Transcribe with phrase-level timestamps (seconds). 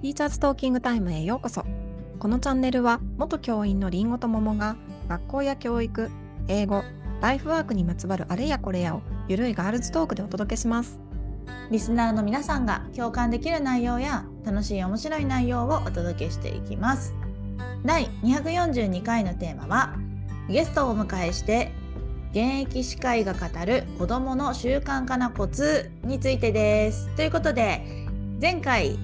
[0.00, 1.62] ティーチャーズトーキングタイムへようこそ。
[2.18, 4.76] このチャンネルは元教員のりんごと桃が
[5.08, 6.10] 学校や教育、
[6.48, 6.82] 英語、
[7.20, 10.98] ライフワークにまつわるあれやこれやをゆるいガールズトークでお届けします。
[11.70, 17.12] リスナーの皆さんが共感できる内容や楽しい面白い内容をお届けしていきます。
[17.84, 19.96] 第242回のテーマは
[20.48, 21.72] ゲストをお迎えして
[22.30, 27.14] 現役歯科医が語る子どもの習慣化のコツについてです。
[27.16, 27.84] ということで
[28.40, 28.98] 前回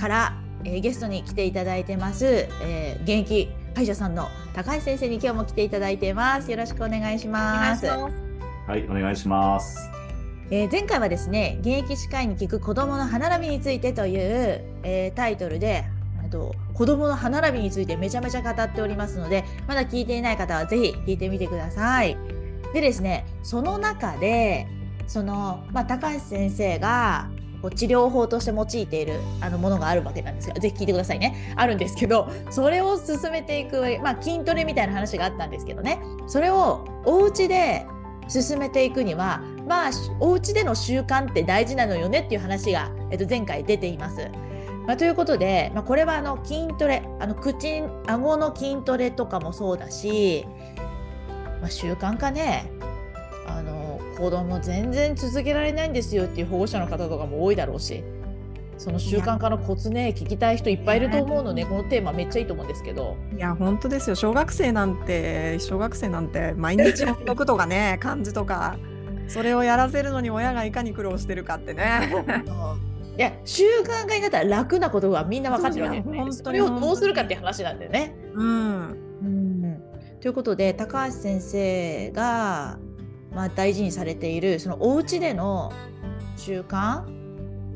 [0.00, 6.50] から、えーゲストに来ていただいてます、えー現役歯医者さんの高橋先生に今日も来ていただいてます。
[6.50, 7.86] よろしくお願いします。
[7.86, 8.10] は
[8.76, 9.88] い、お願いします。
[10.50, 15.84] えー前回はですね現役歯科医に聞く子どもの歯並びについてという、えータイトルで
[16.24, 22.16] あと子どもの歯並びについてめちゃめちゃ語っておりますのでまだ聞いていない方はぜひ聞いてみてください。
[22.74, 24.66] でですねその中で
[25.06, 27.28] その、まあ、高橋先生が
[27.62, 31.54] こう治療法として用いているあのものがあるわけなんですがぜひ聞いてくださいね。
[31.56, 36.00] あるんですけどそれを進めていく、まあ、筋トレみたいな話があったんですけどね。
[36.26, 37.86] それをお家で
[38.28, 39.90] 進めていくにはまあ
[40.20, 44.28] お家での習慣って大事なのよねっていう話が、えっと、前回出ています。
[44.86, 50.46] まあ、ということで、まあ、これはあの筋トレあの口顎の筋トレとかもそうだし、
[51.60, 52.70] まあ、習慣化ね。
[54.20, 58.04] 子供全然続けられないんですよっていう保護者の方とかも多いだろうし
[58.76, 63.16] その習慣化のコツね聞きたい人いっぱいいると思うのでこのテーマめっちゃいいと思うんですけど。
[63.36, 64.16] いや、本当ですよ。
[64.16, 68.78] 小学生なんて、小学生なんて、毎日の記録とかね、 漢字とか、
[69.28, 72.10] それをやらせるのに親がいかに苦労してるかってね。
[73.18, 76.32] いや習慣化になったら楽なことがみんな分かってるわけですね。
[76.32, 78.14] それをどうするかっていう話なんだよね。
[78.34, 78.96] うん。
[79.22, 79.82] うん
[80.22, 82.78] ということで高橋先生が、
[83.34, 85.72] まあ、大事にされているそのお家での
[86.36, 87.04] 習慣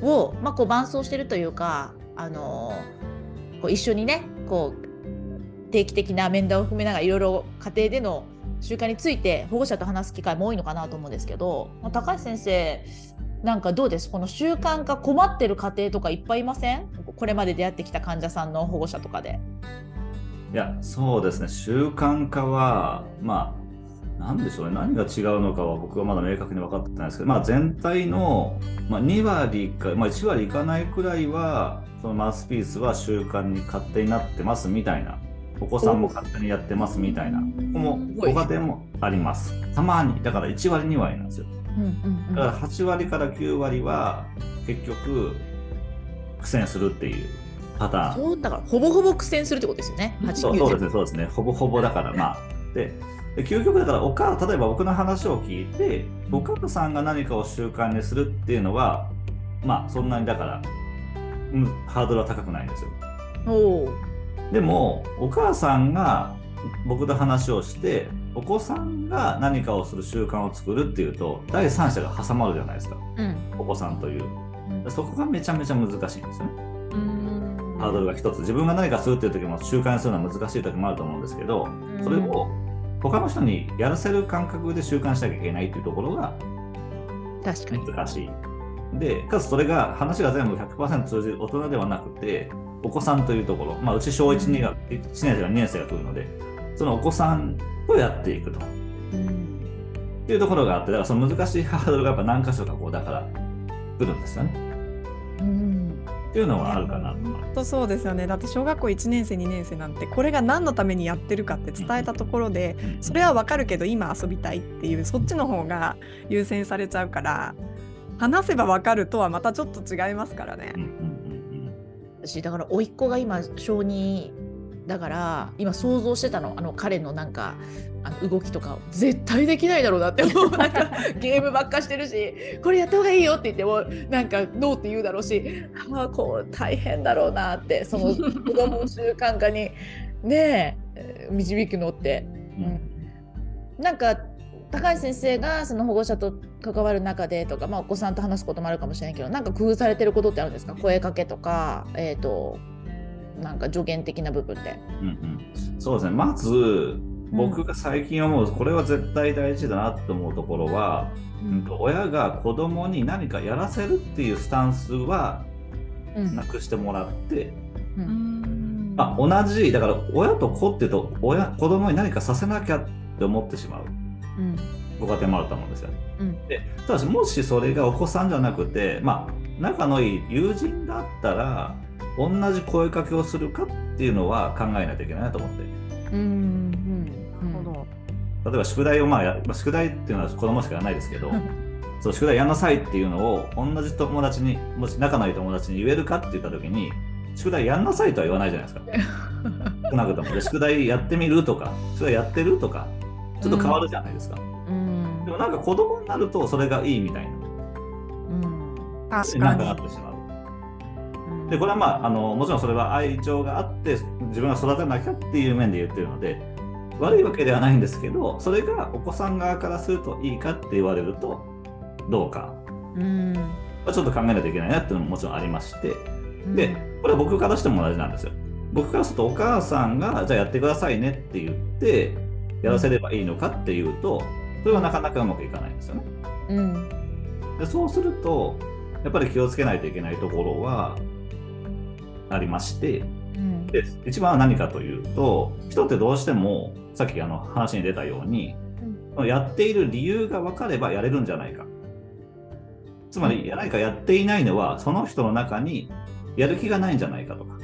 [0.03, 2.73] を、まあ、こう伴走してるというか、あの
[3.63, 8.25] こう一緒にねこう定期的な面談を含めながらいろいろ家庭での
[8.61, 12.85] 習慣について保護者と話す機会も多いのかなと思うんですけど、まあ、高橋先生
[13.43, 14.11] なんかどうです？
[14.11, 16.89] この習慣化困ってる家庭とかいっぱいいません？
[17.17, 19.39] これまで出会ってきた患者さんの保護者とかで。
[20.53, 23.64] いや、そうですね、習慣化は、まあ、
[24.19, 28.59] なんでしょうね、何が違うのかは僕はまだ明確に分かってないですけど、まあ、全体の、
[28.89, 35.19] まあ、2割か、まあ、1割いかないくらいは、そのマウスピースは習慣に勝手になってますみたいな、
[35.61, 39.53] お子さんも勝手にやってますみたいな、ここもすご家庭もあります。
[39.75, 41.47] たまに、だから1割、2割なんですよ。
[42.31, 44.27] だから8割から9割は、
[44.67, 45.35] 結局、
[46.41, 47.27] 苦戦するっていう
[47.79, 48.15] パターン。
[48.15, 50.17] そうだからほぼほぼ苦戦するってことですよね。
[50.23, 51.25] 8そうそうですね、そうですね。
[51.27, 52.39] ほぼほぼだから、まあ。
[52.75, 52.93] で、
[53.37, 59.09] で究極だからお母、例えば僕の話を聞いて、お母さんが何かを習慣にするっていうのは、
[59.65, 60.63] まあ、そんなにだから、
[61.53, 62.91] うん、ハードルは高くないんですよ。
[64.53, 66.35] でも、お母さんが
[66.87, 74.23] 僕と話をして、お子さんが何かをする習慣を作るっていうと、第三者が挟まるじゃないですか、うんお子さんという。
[74.89, 76.33] そこがめちゃめちゃ難しいんですよね。
[76.93, 78.41] うんハードルが一つ。
[78.41, 81.69] 自分が何かするっていう時も習慣にするのは難しい時もあると思うんですけど、
[82.03, 82.49] それを
[83.05, 86.35] 他の人にやらせる感覚で習慣しなきゃいけないっていうところが
[87.45, 87.87] 確かに。
[87.87, 88.31] 難しい。
[88.99, 92.51] で、かつそれが話が全部100%通じる大人ではなくて、
[92.83, 96.27] お子さんというところ、まあ、うち小1、2が1年生が2年生が来るので、
[96.77, 98.61] そのお子さんとやっていくと。
[99.13, 99.45] うん
[100.25, 103.29] っていうところがあって、だからその難しいハードルがやっぱ何箇所かこう、だから
[103.99, 104.55] 来るんですよね。
[105.41, 105.84] うん
[106.35, 107.11] っていうのはあるかな。
[107.11, 108.27] 本当そうですよね。
[108.27, 115.97] だって小学校1年生、2年生なんて、これが何のためにやってるかって伝えたところで、それはわかるけど今遊びたいっていうそっちの方が
[116.29, 117.55] 優先されちゃうから
[118.19, 120.83] 話せばわかるとはまたちょっと違いますからねうん。
[120.83, 121.25] うんうん
[122.27, 124.31] 私だから甥っ子が今小2
[124.87, 127.55] だから今想像してたのあの彼のなんか
[128.05, 130.51] あの動きとか絶対できないだろうなって思う。
[130.51, 130.91] なんか
[131.21, 139.71] ゲームばっかしてるしこれやった方がいいよって言ってもなんかノーって言うだろうしああこう大変だろうなってその子供の習慣化に
[140.23, 142.27] ねえ導くのって。
[142.59, 142.65] うん。
[142.65, 142.81] うん。
[143.83, 144.17] なんか
[144.71, 150.75] 高橋先生がその保護者と関わる中でとか、まあ、お子さんと話すこともあるかもしれないけどなんか工夫されてることってあるんですか？
[150.75, 152.59] 声かけとか、えー、と
[153.41, 154.79] なんか助言的な部分で。
[155.01, 155.81] うんうん。
[155.81, 156.97] そうですね、まず
[157.37, 161.11] 僕が最近思う、これは絶対大事だなと思うところは、
[161.43, 161.65] うん。
[161.65, 165.45] と親が子供に何かやらせるっていうスタンスは
[166.17, 166.37] うん。
[166.37, 167.53] なくしてもらって、
[167.97, 168.93] ううん。
[168.93, 172.89] んまあ、同じだから親と子っていうと親子供に何かさせなきゃっ
[173.19, 173.85] て思ってしまう。
[174.39, 174.57] うん。
[175.01, 175.91] ご家庭もあると思うんですよ。
[176.21, 176.49] うん。
[176.49, 181.75] でただしもしそれがお子さんじゃなくて、まあ、仲のいい友人だったら
[182.17, 183.67] 同じ声かけをするかっ
[183.97, 185.63] ていうのは考えないといけないなと思って。
[186.13, 186.64] うん。
[188.45, 191.31] 例えば宿題をまあや、まあ宿題っていうのは子供しかやらないですけど、
[192.01, 196.93] そう宿題やんなさいっていうのを同じ友達に、もし仲のいい友達に言えるかって言ったときに、
[197.35, 198.83] 宿題やんなさいとは言わないじゃないですか。
[199.91, 200.31] 少なくとも。
[200.31, 202.87] で宿題やってみるとか、宿題やってるとか、
[203.41, 204.37] ちょっと変わるじゃないですか。
[204.69, 209.83] うんでもなんか子供になるとそれがいいみたいな、うん確かなんかなっに。
[209.83, 210.15] てしまう。
[211.51, 213.97] で、これはまあ、あのもちろんそれは愛情があって、
[214.29, 216.54] 自分が育てなきゃっていう面で言ってるので、
[217.01, 221.45] 悪いわけではないんですけど、それがお子さん側からするといいかって言われると、
[222.11, 222.55] どうか。
[222.97, 225.93] うんまあちょっと考えないといけないなっていうのももちろんありまして、
[226.55, 228.33] で、これは僕からしても同じなんですよ。
[228.73, 232.17] 僕からするとお母さんが、じゃあやってくださいねって言って、
[232.63, 234.23] やらせればいいのかっていうと、
[234.63, 236.03] それはなかなかうまくいかないんですよね。
[236.49, 236.89] うん
[237.59, 238.57] でそうすると、
[239.05, 240.97] やっぱり気をつけないといけないところは
[242.31, 243.05] ありまして、
[243.81, 248.55] うんで一番は何かというと、人ってどうしても、さっきあの話に出たように、
[249.27, 251.65] やっている理由が分かればやれるんじゃないか。
[253.11, 255.91] つまり、何かやっていないのは、その人の中に
[256.37, 257.55] やる気がないんじゃないかとか、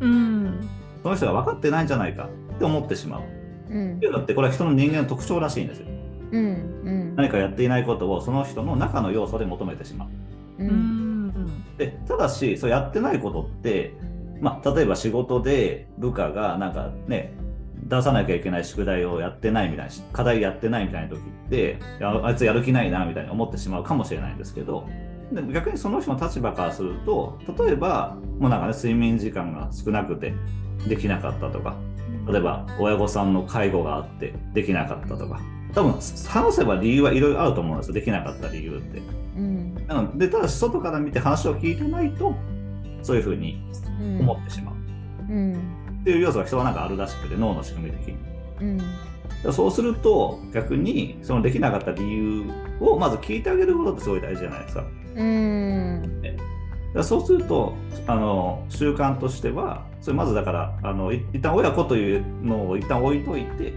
[0.00, 0.60] うん。
[1.02, 3.22] その人が分かってないんじゃないかって思ってしまう。
[3.70, 5.86] うんっていうのって、これは人の人間の特徴らしいんですよ。
[6.30, 6.44] うん
[6.84, 10.08] うん何かやっていないことをその人の中の要素で求めてしまう。
[10.58, 11.76] ううんん。
[11.76, 13.94] でただしそうやってないことって、
[14.40, 17.34] まあ、例えば仕事で部下がなんかね
[17.84, 24.86] 出さなきゃいけない宿題をやってないみたいな課題やってないみたいな時ってあいつやる気ないなみたいに思ってしまうかもしれないんですけど
[25.32, 30.34] でも逆にその人の立場からすると例えばもうなんかね睡眠時間が少なくて
[30.86, 31.76] できなかったとか
[32.26, 35.40] 例えば親御さんの介護があってできなかったとか
[35.74, 38.98] 多分話せば理由はいろいろあると思うんですよできなかった理由って。
[39.36, 42.34] うんなのでただし外から見て話を聞いてないと
[43.02, 43.62] そういうふうに
[44.00, 44.20] うん。
[44.20, 44.74] 思ってしまう。
[45.30, 45.52] うん。
[46.00, 48.16] っていう要素が人はなんかあるらしくて脳の仕組み的に。
[48.60, 48.78] うん。
[49.42, 52.44] でそうすると逆にそのできなかった理由
[52.80, 54.84] をまず聞いてあげることってすごい大事じゃないですか。
[55.16, 56.22] うん。
[56.94, 57.74] だそうすると
[58.06, 63.74] あの習慣としてはそれまずだからあのい一旦親子というのを一旦置いといて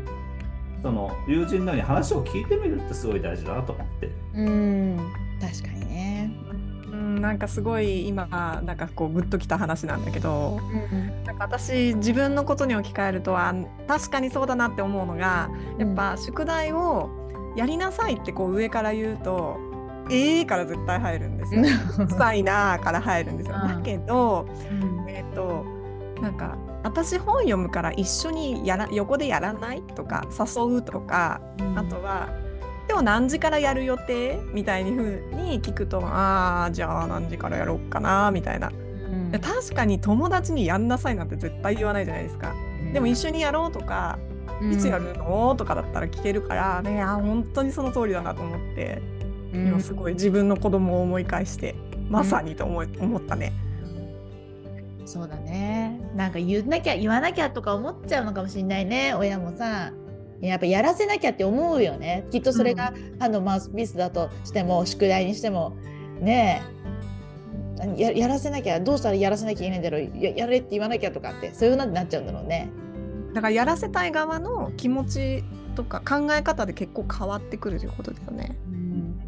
[0.82, 4.10] その友人のように話を聞いてみるってすごい大事だなと思って。
[4.36, 4.98] うん。
[5.40, 5.81] 確かに
[7.12, 8.28] ん、なんかすごい今
[8.64, 10.60] なんかこうグッときた話なんだけど
[10.92, 11.24] うん。
[11.26, 13.54] なんか私自分のことに置き換えるとあ
[13.88, 17.10] 確かにそうだなって思うのがやっぱ宿題を
[17.56, 19.58] やりなさいってこう上から言うと
[20.10, 21.62] 「えー」から絶対入るんですよ。
[21.62, 23.56] うるさいなーから入るんですよ。
[23.62, 25.10] うんだけどうん。
[25.10, 25.66] えっ、と
[26.22, 31.42] なんか私本読むから一緒にやら横でやらないとか誘うとか
[31.76, 32.30] あとは
[32.92, 34.42] 今日何時からやる予定？
[34.52, 38.68] みたいに風に聞くとああじゃあ何時からやろうかなみたいな。
[38.68, 38.72] う
[39.16, 39.32] ん。
[39.32, 42.54] で確かに友達にやんなさいなんて絶対言わないじゃないですか。
[42.92, 44.20] でも一緒にやろうとか、
[44.70, 45.56] いつやるの？
[45.56, 49.02] とかだったら聞けるからねあー本当にその通りだなと思って
[49.54, 49.68] うん。
[49.70, 51.76] 今すごい自分の子供を思い返して
[52.10, 53.54] まさにと思い思ったね。
[55.06, 55.98] そうだね。
[56.18, 59.14] なんか言わなきゃ言わなきゃとか思っちゃうのかもしれないね。
[59.14, 59.94] 親もさ
[60.42, 62.26] やっぱやらせなきゃって思うよね。
[62.32, 65.76] きっとそれが、あのマウスピースだとしても宿題にしても。
[66.20, 68.02] ねえ。
[68.02, 70.12] ややらせなきゃどうしたらやらせなきゃいけないんだろう。
[70.16, 72.70] ややれって言わなきゃとかってそういうのになっちゃうんだろうね。
[73.34, 75.44] だからやらせたい側の気持ち
[75.76, 78.58] とか考え方で結構変わってくるということだよね。
[78.72, 79.20] うん。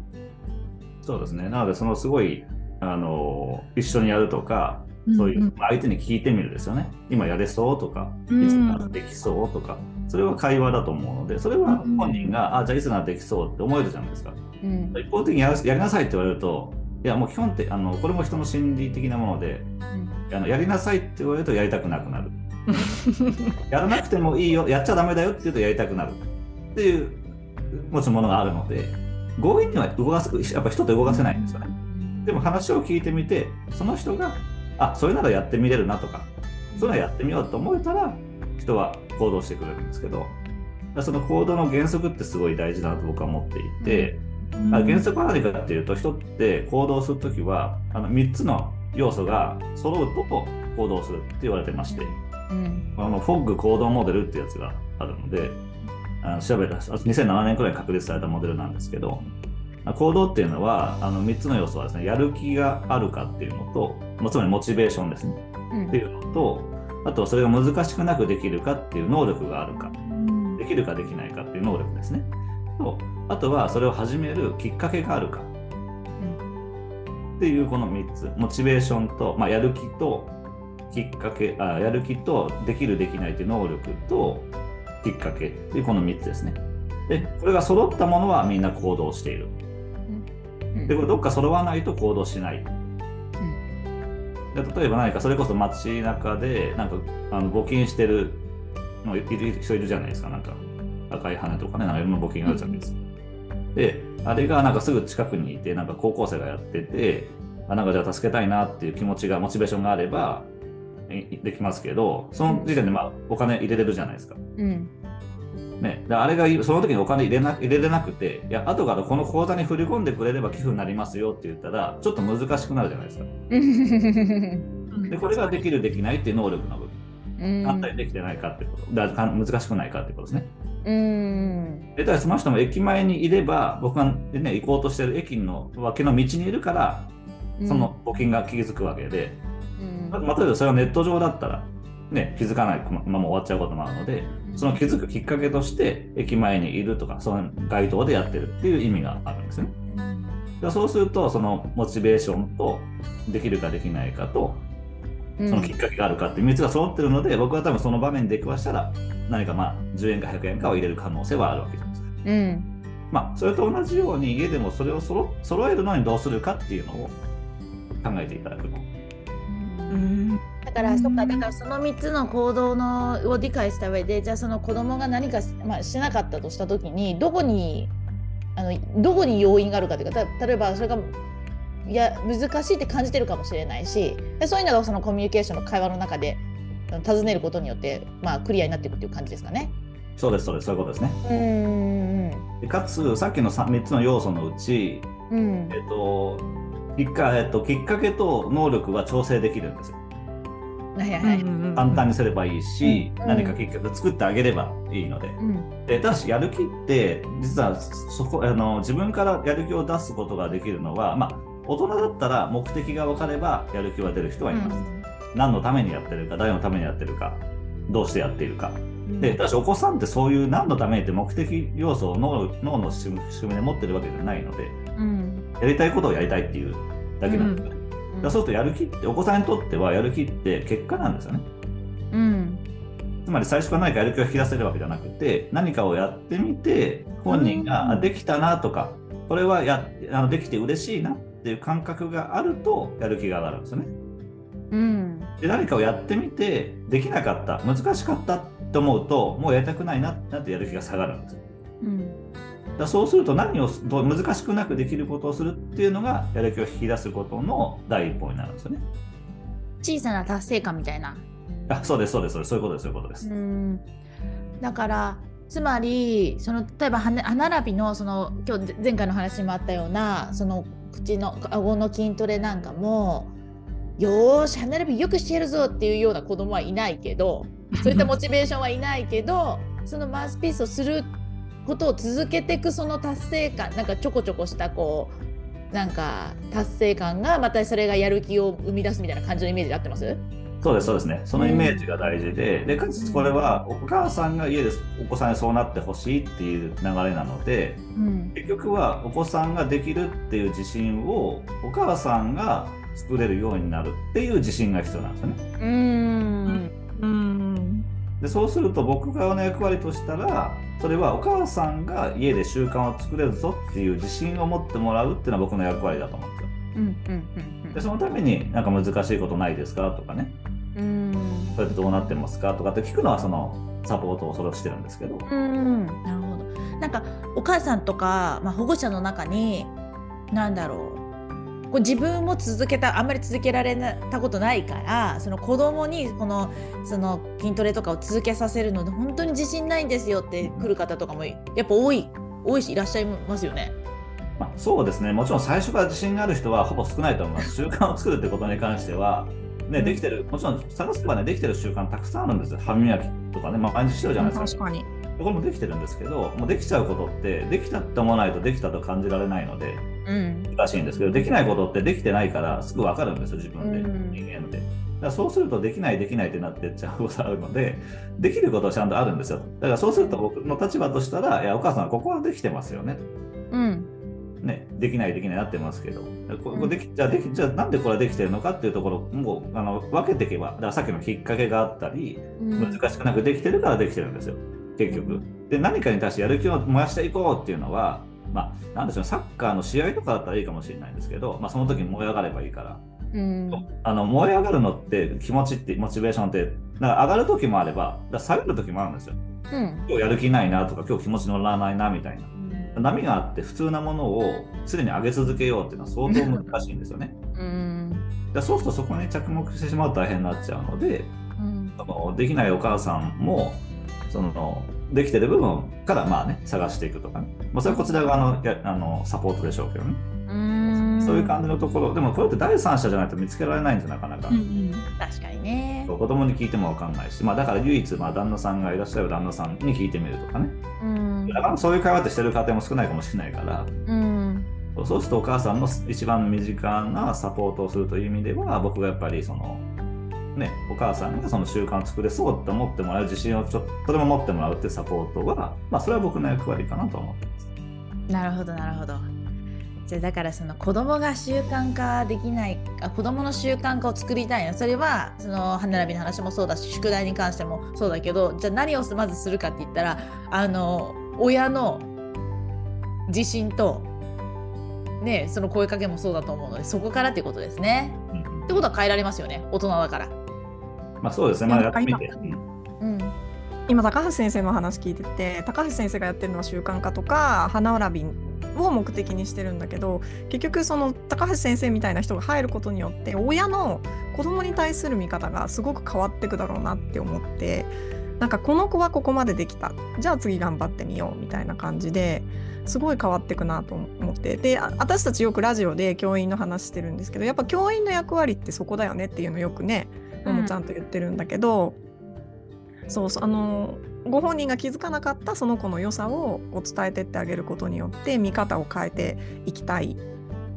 [1.02, 1.48] そうですね。
[1.48, 2.44] なので、そのすごい、
[2.80, 4.84] あの、一緒にやるとか、
[5.16, 6.90] そういう、まあ相手に聞いてみるですよね。
[7.10, 8.44] 今やれそうとか、うん。
[8.44, 9.78] いつならできそうとか、
[10.14, 14.32] それは会話だと思うので、それは本人が、あ、じゃあいつならできそうって思えるじゃないですか。
[14.62, 19.60] うん一方的にやりなさいって言われると、いや、もう基本って、あのこれも人の心理的なもので、
[20.32, 22.30] あのやりなさいって言われるとやりたくなくなる。
[23.70, 27.08] やらなくてもいいよ、やっちゃダメだよって言うとやりたくなるっていう
[27.90, 28.84] 持ち物があるので、
[29.42, 31.66] 強引には動かす、やっぱ人って動かせないんですよね。
[32.24, 34.32] でも話を聞いてみて、その人が、
[34.78, 36.22] あそれならやってみれるなとか、
[36.78, 38.14] それならやってみようと思えたら、
[38.58, 40.26] 人は行動してくれるんですけど、
[41.00, 44.18] その行動の原則ってすごい大事だなと僕は思っていて、
[44.72, 50.46] あ原則は何かっていうと、人って行動するときは、あの3つの要素が揃うと
[50.76, 52.02] 行動するって言われてまして、
[52.50, 52.94] うん。
[52.96, 55.50] あのフォッグ行動モデルってやつがあるので、
[56.22, 59.22] あの調べた、2007年くらいに確立されたモデルなんですけど、
[59.84, 65.34] あ行動っていうのは、あの3つの要素はですね、やる気があるかっていうのと、まあつまりモチベーションですね、
[65.72, 65.88] うん。
[65.88, 66.73] っていうのと、
[67.04, 72.24] あとはそれが難しくなくできるかっていう能力があるか、うんできるかできないかっていう能力ですね。
[72.78, 75.40] と、あとはそれを始めるきっかけがあるか
[77.36, 80.28] っていうこの3つ、モチベーションと、まあ、やる気と
[80.92, 84.42] きっかけあやる気とできるできないという能力と
[85.02, 86.54] きっかけというこの3つですね。
[87.08, 89.48] でこれが揃ったものはみんな行動している。
[90.76, 92.64] うんでこれどっか揃わないと行動しない。
[94.54, 96.96] で例えば何かそれこそ街中でなんか
[97.32, 98.32] あの募金してる
[99.04, 100.54] のいる人いるじゃないですかなんか
[101.10, 102.98] 赤い羽とかねなんかいろんな募金があるじゃないですか。
[103.74, 107.28] であれがなんかすぐ近くにいてなんか高校生がやってて
[107.68, 110.44] あなんかじゃあ助けたいなっていう気持ちがモチベーションがあれば
[111.08, 114.36] できますけどその時点でまあお金入れれるじゃないですか。
[114.56, 114.88] うん
[115.80, 123.24] ね、であれがその時にお金入れな入れれなくていや後からこの口座に振り込んでくれれば寄付になりますよって言ったらちょっと難しくなるじゃないですか。
[123.50, 125.10] うん。
[125.10, 126.94] でこれができるできないっていう能力の部分。
[127.40, 127.64] うん。
[127.64, 130.46] 簡単にできてないかってこと、だか難しくないかってことですね。
[130.86, 131.94] うん。
[131.96, 137.08] でただその人も駅前にいれば、僕が、ね、行こうとしてる駅の脇の道にいるから、
[137.66, 139.32] その募金が気づくわけで、
[140.12, 140.26] うん。
[140.26, 141.64] まあ例えばそれはネット上だったら、
[142.10, 144.24] ね、気づかないまま終わっちゃうこともあるので、
[144.56, 149.68] その気づくきっかけとして、駅前にいるとか、その街頭でやってるっていう意味があるんですね。
[150.60, 152.78] でそうすると、そのモチベーションと、
[153.28, 154.54] できるかできないかと、
[155.38, 158.92] うんそのきっかけがあるかっていう3つが揃ってるので、僕は多分その場面で出くわしたら、
[159.28, 162.04] 何かまあ10円か100円かを入れる可能性はあるわけです。
[162.26, 162.74] うん
[163.10, 167.10] まあ、それと同じように家でもそれをそろ揃えるのにどうするかっていうのを
[168.02, 168.76] 考えていただくと。
[169.94, 177.88] うんだからそっかだからその3つの行動のを理解した上でじゃあその子供が何かし,、まあ、しなかったとした時にどこに
[178.56, 180.98] あのどこに要因があるかというかた例えばそれが
[181.86, 186.36] いや難しいって感じてるかもしれないしでそういうのがそのコミュニケーションの会話の中で
[187.02, 189.70] 尋ねることによって、まあ、クリアになっていくっていう感じですかね。
[190.16, 191.10] そうです、そうです、そういうことですね。
[191.30, 196.38] うんでかつ、さっきの 3, つの要素のうち、うんえっと
[196.96, 199.98] きっかえっと、きっかけと能力は調整できるんですよ。
[200.96, 201.44] はいはいはい。
[201.74, 205.28] 簡単にすればいいし、うん何か結局作ってあげればいいので。
[205.28, 205.86] うん。
[205.86, 214.76] でただしやる気って実はそこあの自分からやる気を出すことができるのは、まあ、大人だったら目的が分かればやる気は出る人はいます、
[215.34, 217.36] 何のためにやってるか誰のためにやってるか
[217.90, 218.70] どうしてやっているか。
[219.20, 224.64] でただしお子さんってそういう何のためにって目的要素を脳脳の仕組み仕組みで持ってるわけじゃないので。
[224.96, 226.74] うんやりたいことをやりたいっていう
[227.20, 231.40] だけなんですよね、だからそうするとやる気ってお子さんにとってはやる気って結果なんですよね。
[232.12, 232.58] うん。
[233.24, 238.92] つまり最初から何かやる気を引き出せるわけじゃなくて何かをやってみて本人ができたなとか
[239.28, 243.86] これはやあのできて嬉しいなっていう感覚があるとやる気が上がるんですよね。
[244.72, 245.20] うん。
[245.40, 251.40] で何かをやってみてできなかった難しかったって思うともうやりたくないなってやる気が下がるんですよ。
[251.82, 258.78] うんだそうすると何をどう難しくなくできることをするっていうのがやる気を引き出すことの第一歩になるんですよね。
[259.82, 261.16] 小さな達成感みたいな。
[261.68, 263.28] あそうですそうですそうですそういうことですそういうことです。
[263.28, 263.80] うん
[264.60, 273.28] だからつまりその例えば歯歯並びのその今日前回の話にもあったようなその口の顎の筋トレなんかも
[273.98, 277.46] よーし歯並びよくしてやるぞっていうような子供はいないけど
[277.82, 281.04] そういったモチベーションはいないけどそのマウスピースをする
[281.66, 285.10] ことを続けていくその達成感なんかちょこちょこしたこ
[285.70, 290.16] うなんか達成感がまたそれがやる気を生み出すみたいな感じのイメージで合ってます？
[290.62, 291.20] そうです、そうですね。
[291.26, 298.32] そのイメージが大事で、で、かつこれはお母さんが家でお子さんにそうなってほしいっていう流れなので、うん。
[298.34, 305.36] 結局はお子さんができるっていう自信をお母さんが作れるようになるっていう自信が必要なんですよね。
[305.60, 306.70] うん。
[307.02, 307.73] うん
[308.24, 316.48] で、そうすると僕側の役割としたら、それはお母さんが家で習慣を作れるぞっていう自信を持ってもらうっていうのは僕の役割だと思うんですよ。
[316.76, 316.86] うん
[317.66, 317.72] うん。
[317.74, 320.32] で、そのためになんか難しいことないですかとかね、
[320.74, 321.14] うん。
[321.54, 323.54] それってどうなってますかとかって聞くのはその
[323.84, 325.18] サポートをそれをしてるんですけど。
[325.30, 326.78] うんなるほど。
[326.78, 327.02] なんか
[327.36, 329.66] お母さんとか、まあ、保護者の中に
[330.32, 330.93] 何だろう
[331.74, 333.74] こう自分も続けたあんまり続けられ
[334.08, 336.52] たことないからその子供にこの
[336.84, 342.08] その筋トレとかを続けさせるので本当に自信ないんですよって来る方とかもやっぱ多い
[342.44, 343.72] 多いしいらっしゃいますよね。
[344.38, 347.54] まあ、そうですね、もちろん最初から自信がある人はほぼ少ないと思います。
[347.56, 349.26] 習慣を作るってことに関しては、
[349.68, 352.58] ね、できてる、もちろん探せばね、できてる習慣たくさんあるんですよ。
[352.64, 354.64] 歯磨きとかね、まあ、毎日してるじゃないですか。
[354.64, 354.84] 確かに。
[355.18, 359.74] これもできてるんですけど、もうできちゃうことって、できたって思わないとできたと感じられないので、
[360.06, 360.56] うん。
[360.56, 364.10] 難しいんですけど、できないことってできてないから、すぐ分かるんですよ、自分で、うん。
[364.10, 364.58] 人間で。
[364.58, 364.64] だか
[365.00, 367.78] らそうすると、できない、できないってなってっちゃうことあるので、
[368.18, 369.40] できることはちゃんとあるんですよ。
[369.60, 372.98] だからそうすると、僕の立場としたら、いや、お母さん、ここはできてますよね。
[373.52, 373.84] うん。
[374.44, 376.02] ね、できないできないなってますけど、
[376.42, 384.36] ここできじゃあできじゃあなんでこれはできてるのかっていうところもうあの分けていけば、だからさっきのきっかけがあったり、難しくなくできてるからできてるんですよ、
[384.76, 385.20] 結局。
[385.48, 388.02] で、何かに対してやる気を燃やしていこうっていうのは、
[388.32, 392.80] まあ、なんでしょうね、サッカーの試合とかだったらいいかもしれないんですけど、まあ、その時に燃え上がればいいから。
[393.14, 393.50] うん
[393.84, 399.14] あの燃え上がるのって気持ちってモチベーションってだから上がる時もあればだ下がる時もあるんですよ。
[399.52, 407.14] うん今日やる気ないなとか今日気持ち乗らないなみたいな波があって普通なものを常に上げ続けようっていうのは相当難しいんですよね。
[407.38, 407.92] うん
[408.32, 411.04] だそうするとそこに着目してしまうと大変になっちゃうので
[411.38, 413.52] うんそのできないお母さんも
[414.14, 419.94] そのできてる部分からまあね探していくとかね、まあ、それはこちら側のやあのサポートでしょうけどね、
[420.28, 421.02] うん。
[421.04, 421.92] そういう感じのところ。
[421.92, 424.28] でもこれって第三者じゃないと見つけられないんですよなかなか。
[425.00, 425.84] 確かにね。
[425.88, 430.48] 子供に聞いても分かんないし、まあ、だから唯一、まあ、旦那さんがいらっしゃる旦那さんに聞いてみるとかね。
[430.84, 431.26] うん。
[431.26, 434.44] だからそういう会話ってしてる家庭も少ないかもしれないから、うん。
[434.84, 439.58] そうするとお母さんの一番身近なサポートをするという意味では、僕がやっぱりその、
[440.36, 447.48] ね、お母さんがその習慣を作れそうって思ってもらう自信をちょっとでも持ってもらうっていうサポートは、まあ、それは僕の役割かなと思ってます。
[448.12, 448.94] なるほどなるほど
[449.86, 454.54] じゃあだからその子供が習慣化できないあ子供の習慣化を作りたいの？
[454.54, 459.98] それはその歯並びの話もそうだし宿題に関してもそうだけどじゃあ何をまずするかって言ったら
[460.30, 461.80] あの親の
[463.08, 463.82] 自信と
[465.02, 467.94] ねその声かけもそうだと思うのでそこからっていうことですね。
[468.44, 470.23] ってことは変えられますよね大人だから。
[471.04, 472.06] まあ、そうですね、まあ、やってみて。
[472.06, 472.32] うん
[472.80, 473.12] うん。
[473.68, 478.06] 今高橋先生の話聞いてて高橋先生がやってるのは習慣化とか歯並び
[478.56, 483.80] を目的にしてるんだけど結局その高橋先生みたいな人が入ることによって親の
[484.16, 487.64] 子供に対する見方がすごく変わってくだろうなって思って
[488.18, 489.72] なんかこの子はここまでできた。
[489.98, 492.22] じゃあ次頑張ってみようみたいな感じで
[492.64, 494.36] すごい変わってくなと思って。
[494.36, 499.88] であ私たちよくラジオで教員の話してるんですけどやっぱ教員の役割ってそこだよねっていうのをよくね
[500.24, 501.74] ももちゃんと言ってるんだけど、
[502.88, 509.96] そうそうあのご本人が気づかなかったその子の良さを伝えてってあげることによって見方を変えていきたい。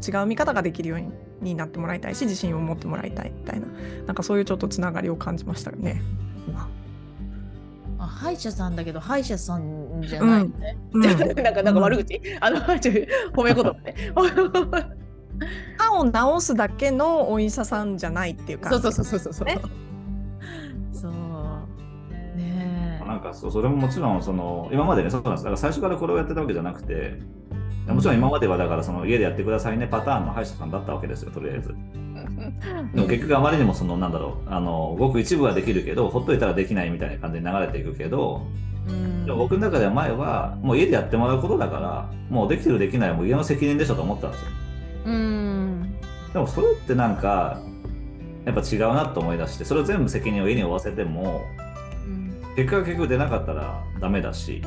[0.07, 3.31] 違う見方ができるようにになってもらいたいし自信を持ってもらいたい。
[3.31, 3.67] みたいな。
[4.05, 6.01] なんかそういうちょっとつながりを感じましたよね。
[7.99, 10.77] あ歯医者さんだけど歯医者さんじゃないよね。
[10.93, 11.01] うん。
[11.03, 13.95] なんかなんか悪口、 あの褒め言葉ね。
[15.77, 19.47] 歯を治すだけのお医者さんじゃないっていう感じそうそうそうそうそう。
[19.47, 19.59] ね
[20.93, 21.11] そう。
[22.35, 27.19] ねなんかそうそれももちろんその今までねそうなんですだから最初からこれをやってたわけじゃなくて
[27.87, 32.95] もちろん今まではだからその家でやってくださいねパターンの歯医者さんだったわけですよとりあえずえ。
[32.95, 38.45] でも結局あまりにもそのなんだろうあのごく一部はできるけどほっといたらできないみたいな感じに流れていくけど
[38.87, 44.47] うんでも僕の中では前はもう家でやってもらうことだからもうできてるできないはもう家の責任でしょと思ったんですよ
[45.07, 45.95] うん。
[46.33, 47.61] でもそれってなんか
[48.45, 51.41] やっぱ違うなと思い出してそれを全部責任を家に負わせても
[52.55, 54.61] 結果が結局出なかったらダメだし。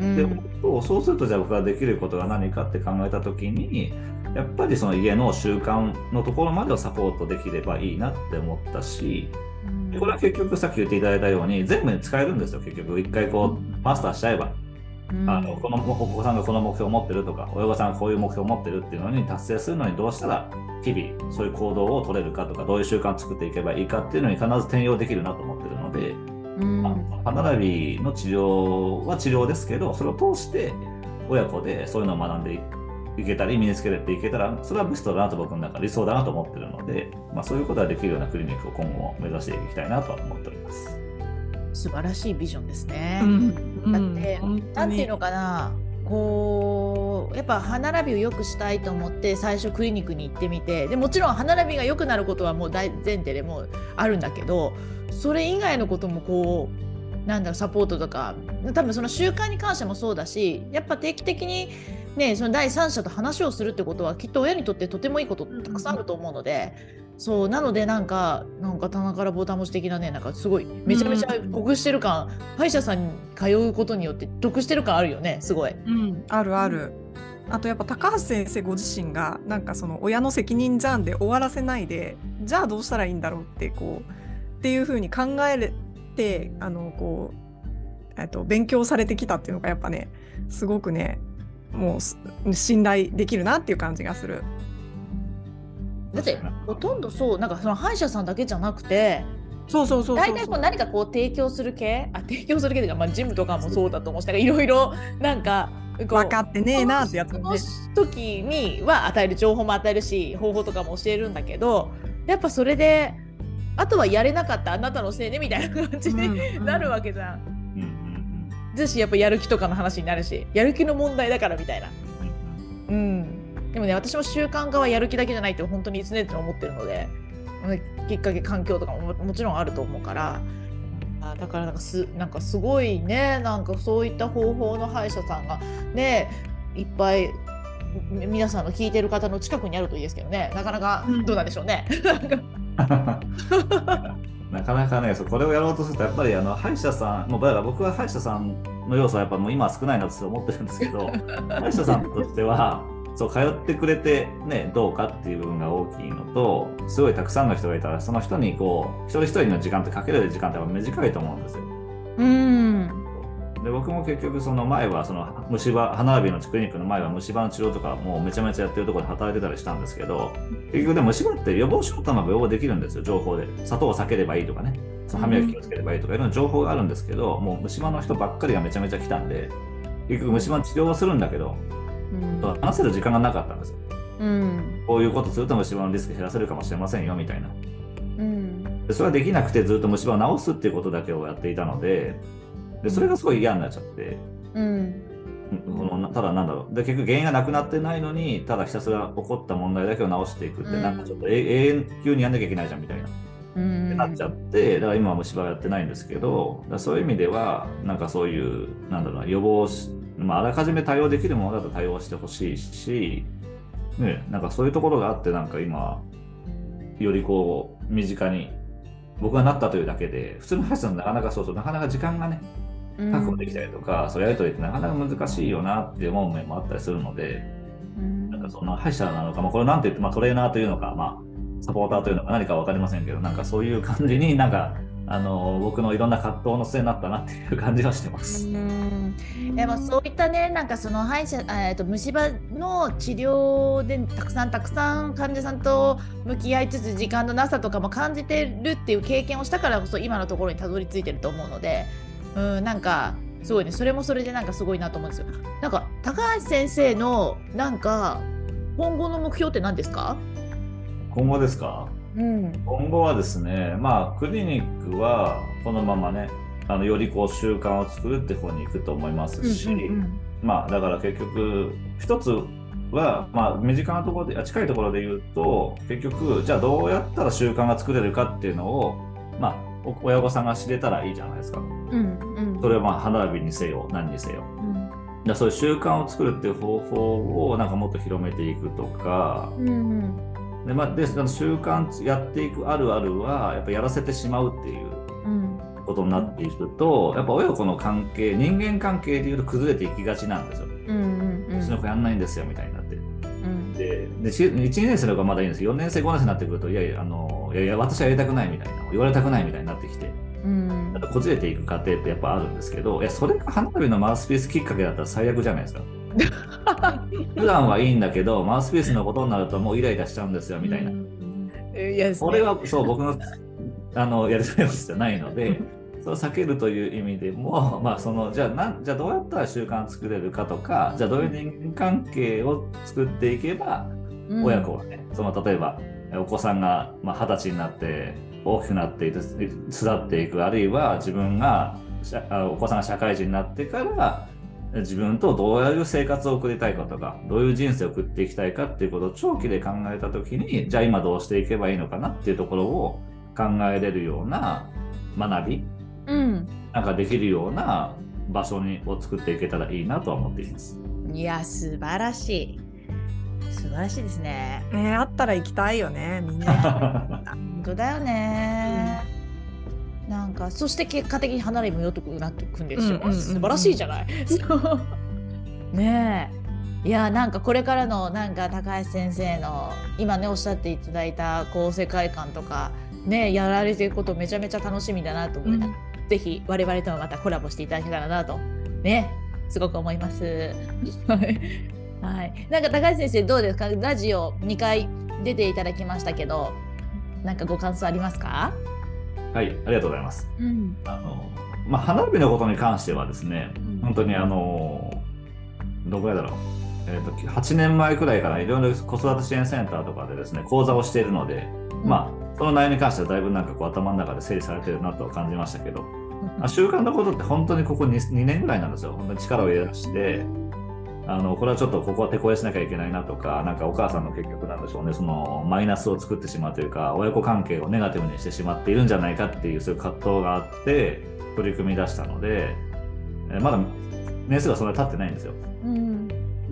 [0.00, 0.16] うん。
[0.16, 3.92] でもそうするとじゃあ僕ができることが何かって考えた時に
[4.34, 9.28] やっぱりその家の習慣のところまでをサポートできればいいなって思ったし
[9.92, 12.98] でこれは結局さっき言っていただいたように全部に使えるんですよ結局。
[12.98, 14.46] 一回こうマスターしちゃえば。
[14.46, 14.63] うん
[15.26, 20.50] あのこのお子さんがこの目標を持ってるとか親御さんがこういう目標を持ってるっていうのに達成するのにどうしたら
[20.82, 26.14] 日々そういう行動を取れるかとかどういう習慣を作っていけばいいかっていうのに必ず転用できるなと思ってるので、
[27.24, 30.72] 歯並びの治療は治療ですけどそれを通して
[31.28, 32.60] 親子でそういうのを学んで
[33.16, 40.98] いけたり身につけていけたらそれはベストだなと僕の中で理想だなと思ってるので、まあ、そういうことができるようなクリニックを今後も目指していきたいなとは思っております。
[41.72, 43.20] 素晴らしいビジョンですね。
[43.22, 45.72] うんだってうんていうのかな
[46.04, 54.74] こうやっぱ歯並びを良くしたいと思って最初クリニックに行ってみてでもちろん歯並びが良くなることはもう大前提でもうあるんだけど
[55.10, 56.68] それ以外のこともこ
[57.24, 58.34] うなんだろうサポートとか
[58.74, 61.70] 多分その習慣に関してもそうだしやっぱ定期的に
[62.16, 67.03] ねその第三者と話をするってことはきっと親にとってとてもいいことたくさんあると思うので。
[67.16, 75.72] そうなのでなんかなんか棚からボタン持ち的なねなんかすごいめちゃめちゃ得してる感、歯医者さんに通うことによって得してる感あるよねすごい。
[75.72, 76.92] うん、あるある。
[77.50, 85.72] あとやっぱ高橋先生ご自身がなんかその親の責任じゃんで終わらせないでじゃあどうしたらいいんだろうってこうっていうふうに考え
[86.16, 87.34] てあのこ
[88.16, 90.08] うえっと勉強されてきたっていうのがやっぱね
[90.48, 91.18] すごくね
[91.72, 92.16] もうす
[92.52, 94.42] 信頼できるなっていう感じがする。
[96.14, 99.24] だってほとんどそうなんかその歯医者さんだけじゃなくて
[99.66, 100.58] そうそうそうそう大体こう。
[100.60, 102.10] 何かこう提供する系？
[102.12, 107.56] あ提供する系というか、まあ、ジムとかもそうだと思うしいろいろなんか分かってねえなってやつその。
[107.94, 111.90] 時には与える情報も与えるし方法とかも教えるんだけど
[112.26, 113.14] やっぱそれで
[113.76, 117.40] あとはやれなかったあなたのせいねみたいな感じにうんなるわけじゃん。
[117.76, 121.88] うんうんだしやっぱやる気とかの話になるしやる気の問題だからみたいな。
[122.88, 122.94] うん。
[122.94, 123.43] うん、
[123.74, 127.08] でもね私も習慣化はやる気だけじゃないって本当に常々思ってるので
[127.66, 130.40] うんきっかけ環境とかもももちろんあると思うから
[131.20, 135.58] あだからなんかすなんかすごいねなんかそういった方法の歯医者さんが
[135.92, 136.30] ね
[136.76, 137.30] いっぱい
[138.10, 141.84] み皆さんの聞いてる方の近くにあるといいですけどねなかなかうんどうなんでしょうね。
[144.54, 151.10] なんかなかね、そうこれをやろうとすると、やっぱりあの歯医者さん、もうだから僕は歯医者さんの要素はやっぱもう今は少ないなと思ってるんですけど、
[151.50, 152.84] 歯医者さんとしては、
[153.16, 161.62] そう通ってくれて、ね、どうかっていう部分が大きいのと、すごいたくさんの人がいたら、その人にこう、一人一人の時間ってかけれる時間って短いと思うんですよ。
[162.18, 163.04] うん。
[163.64, 170.32] で僕も結局その前はその虫歯歯並びのクリニックの前は虫歯の治療とかもうめちゃめちゃやってるところで働いてたりしたんですけど
[170.70, 173.48] 結局でも虫歯って予防しようと思えば予防できるんですよ情報で。
[173.64, 174.78] 砂糖を避ければいいとかね。
[175.06, 179.48] その歯磨き気をつければいいとかいろんな情報があるんですけどもう虫歯の人ばっかりがめちゃめちゃ来たんで
[180.08, 181.56] 結局虫歯の治療をするんだけど
[182.60, 183.76] 話せる時間がなかったんですよ。
[184.20, 184.84] うん。
[184.86, 187.48] こういうことすると虫歯のリスク減らせるかもしれませんよみたいな。
[188.18, 188.86] うん。
[188.86, 192.20] でそれはできなくてずっと虫歯を治すっていうことだけをやっていたので
[192.82, 194.18] でそれがすごい嫌になっちゃって。
[194.54, 195.02] うん。
[195.66, 196.74] このただなんだろう。
[196.74, 200.82] で結局原因がなくなってないのにただひたすら起こった問題だけを直していくって、うん。
[200.82, 203.08] なんかちょっとえ永遠急にやんなきゃいけないじゃんみたいな、
[203.56, 203.96] うん。
[203.96, 213.24] なっちゃってだから今は虫歯はやってないんですけどそういう意味ではなんかそういうなんだろうな予防し、まあ、あらかじめ対応できるものだと対応してほしいし、
[213.98, 216.02] ね、なんかそういうところがあってなんか今
[216.98, 218.50] よりこう身近に
[219.20, 222.40] 僕がなったというだけで普通の歯医者さんなかなかそうそうなかなか時間がね
[222.96, 227.42] 確保できたりとか、そういうやり取りってなかなか難しいよなって思う面もあったりするので、
[227.98, 228.30] うん。
[228.30, 238.46] なんかその歯医者なのか、まあ、これなんて言って、まあ、トレーナーというのか、まあ、サポーターというのか何か分かりませんけど、なんかそういう感じになんか、あの僕のいろんな葛藤の末になったなっていう感じはしてます。
[238.46, 239.03] うん
[239.56, 251.84] でもそういったねなんかその歯医者、えー、と虫歯の治療でたくさんたくさん患者さんと向き合いつつ時間のなさとかも感じてるっていう経験をしたからこそ今のところにたどり着いてると思うので
[252.36, 255.26] うんなんかすごいねそれもそれでなんかすごいなと思うんですよ。
[255.60, 258.20] なんか高橋先生のなんか
[258.76, 260.16] 今後の目標って何ですか、
[261.10, 261.88] 今後ですか？
[262.16, 262.52] うん。
[262.64, 266.28] 今後はですね、まあ、クリニックはこのままね、
[266.68, 269.68] あのよりこう習慣を作るって方に行くと思いますし、
[270.42, 272.30] まあだから結局一つ
[272.90, 278.94] は、まあ、身近なところであ近いところで言うと結局じゃあどうやったら習慣が作れるかっていうのを、
[279.40, 281.60] まあ、お親御さんが知れたらいいじゃないですか。
[281.60, 284.42] うんうんそれはまあ歯並びにせよ何にせよ。
[285.24, 295.03] だからそういう習慣を作るっていう方法をなんかもっと広めていくとかうんうんで、まあ、で習慣やっていくあるあるはやっぱやらせてしまうっていううん
[295.84, 300.66] ことになっていくとやっぱ親子の関係人間関係でいうと崩れていきがちなんですよ。
[300.66, 302.96] うんうんうんうちの子やんないんですよみたいになって。
[302.96, 302.98] う
[303.46, 310.10] んででし1、2年生の方がまだいいんですけど、4年生、5年生になってくると、いやいや、あのいやいや、私はやりたくないみたいな、言われたくないみたいになってきて、
[310.44, 315.80] うんこじれていく過程ってやっぱあるんですけど、いや、それが花火のマウスピースきっかけだったら最悪じゃないですか。
[317.36, 320.90] 普段はいいんだけど、マウスピースのことになるともうイライラしちゃうんですよみたいな。
[320.90, 323.18] いやこれはそう、僕の
[323.96, 325.60] あのやりたいことじゃないので、
[326.04, 333.86] それを避けるという意味でも、 まあ、そのじゃあなんじゃあどうやったら習慣作れるかとか、じゃあどういう人間関係を作っていけば、
[334.44, 335.80] 親子はね、その例えば
[336.14, 338.14] お子さんがまあ二十歳になって
[338.44, 341.78] 大きくなっていて育っていくあるいは自分が
[342.52, 344.28] お子さんが社会人になってから
[344.74, 353.00] 自分とどういう生活を送りたいかとかどういう人生を送っていきたいかっていうことを長期で考えた時にじゃあ今どうしていけばいいのかなっていうところを
[353.36, 354.68] 考えれるような
[355.16, 355.64] 学び
[356.06, 356.48] うん。
[356.72, 357.94] なんかできるような
[358.28, 360.78] 場所にを作っていけたらいいなとは思っています。
[361.12, 362.60] いや素晴らしい。
[363.50, 364.64] 素晴らしいですね。
[364.72, 367.22] えーあったら行きたいよね、みんな。
[367.26, 369.00] 本当だよね、
[370.08, 373.14] なんかそして結果的に離れもよくなっていくんですよ、うんうんうんうん。
[373.14, 374.06] 素晴らしいじゃない。
[374.26, 374.36] そ
[375.72, 376.88] うねえ。
[376.88, 382.72] いやなんかこれからのなんか高橋先生の今ねおっしゃっていただいたこう世界観とか
[383.06, 388.38] ねやられていくことめちゃめちゃ楽しみだなと思いながら、ぜひ我々ともまたコラボしていただけたらなと。
[388.82, 389.10] ね。
[389.48, 390.54] すごく思います。
[391.06, 391.40] はい。
[392.02, 393.68] はい、なんか高橋先生どうですか？
[393.68, 394.88] ラジオ2回
[395.22, 396.52] 出ていただきましたけど
[397.22, 398.52] なんかご感想ありますか、
[399.32, 400.28] はい、ありがとうございます。
[400.38, 400.76] うん。
[400.84, 401.30] あの
[401.66, 405.02] まあ、花火のことに関してはですね、本当にあの
[405.86, 406.32] どこやだろう。
[406.86, 411.48] えーと、8年前くらいからいろいろ子育て支援センターとかでですね講座をしているので、
[411.84, 415.82] まあその内容に関してはだいぶなんかこう頭の中で整理されてるなと感じましたけど、
[416.38, 418.92] まあ、習慣のことって本当にここ 2, 2年ぐらいなんですよ。
[418.92, 420.24] 本当に力を入れ出して
[421.06, 424.92] あのこれはちょっとここは手こ入れしなきゃいけないなとかなんかお母さんの結局なんでしょうね。
[424.92, 431.02] そのマイナスを作ってしまうというか親子関係をネガティブにしてしまっているんじゃないかっていうそういう葛藤があって
[431.36, 432.54] 取り組み出したので、
[433.30, 433.58] えまだ
[434.28, 435.34] 年数がそんなに経ってないんですよ。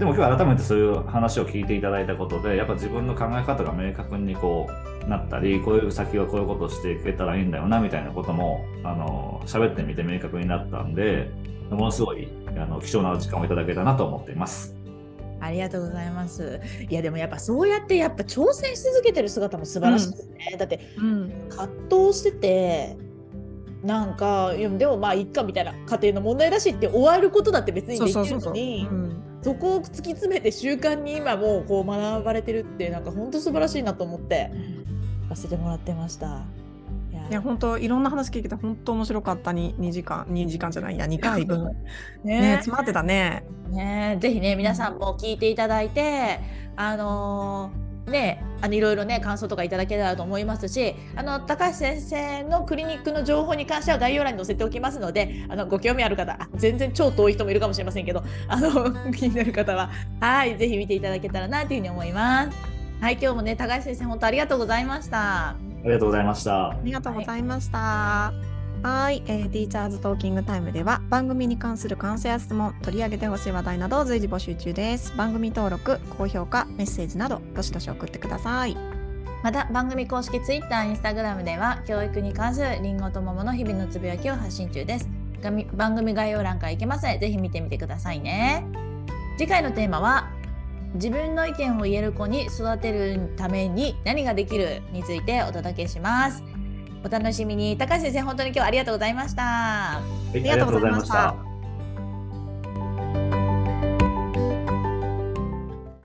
[0.03, 4.69] うんでも今日改めてそういう話を聞いていただいたことでやっぱ自分の考え方が明確にこ
[5.05, 11.31] うなったりこういう先はこういうことをしていけたらいいんだよなみたいなこともあの喋ってみて明確になったんで
[11.71, 14.75] ものすごいあの貴重な時間をいただけたなと思っています。
[15.41, 16.61] ありがとうございます。
[16.88, 20.49] いやでもやっぱそうやってやっぱ挑戦し続けてる姿も素晴らしいですね。
[20.53, 22.97] うん、だって、うん、葛藤してて
[23.83, 34.50] なんかでもまあいっかみたいな家庭の問題だしって終わることだって別にできるのにそこを突き詰めて習慣に今もうこう学ばれてるってなんか本当素晴らしいなと思って
[35.26, 36.44] 聞かせてもらってました。
[37.28, 37.40] いや。
[37.40, 41.64] 本当いろんな話聞けて本当面白かったに 2, 時間2時間じゃないや2回分。
[42.22, 42.40] ね。
[42.40, 43.44] ね詰まってたね。
[43.70, 44.16] ね。
[44.20, 44.98] ぜひね皆さん。
[44.98, 46.38] も聞いていただいて
[46.76, 62.73] あのー、ねあのいろいろね感想とかいただけたらと思いますしあの高橋先生のクリニックの情報に関しては概要欄に載せておきますのであのご興味ある方全然超遠い人もいるかもしれませんけどあの 気になる方ははいぜひ見ていただけたらなというふうに思います。
[63.01, 65.49] はい今日もね高橋先生本当ありがとうございました。
[65.51, 66.71] ありがとうございました。
[66.71, 68.52] ありがとうございました。
[68.83, 75.16] はい、えー、ティーチャーズトーキングタイムでは番組に関する感想や質問、取り上げてほしい話題などを随時募集中です。
[75.16, 78.77] 番組登録、高評価、メッセージなどどしどし送ってください。
[79.45, 85.09] また番組公式 Twitter、Instagram では教育に関するりんごと桃の日々のつぶやきを発信中です。
[85.75, 88.64] 番組概要欄から行けますのでぜひ見てみてくださいね。
[89.38, 90.29] 次回のテーマは
[90.95, 96.42] 自分の意見を言える子に育てるために何ができるについてお届けします。
[97.05, 97.77] お楽しみに。
[97.77, 99.97] 高橋先生、本当に今日はありがとうございました。
[99.97, 100.01] あ
[100.35, 101.52] りがとうございました。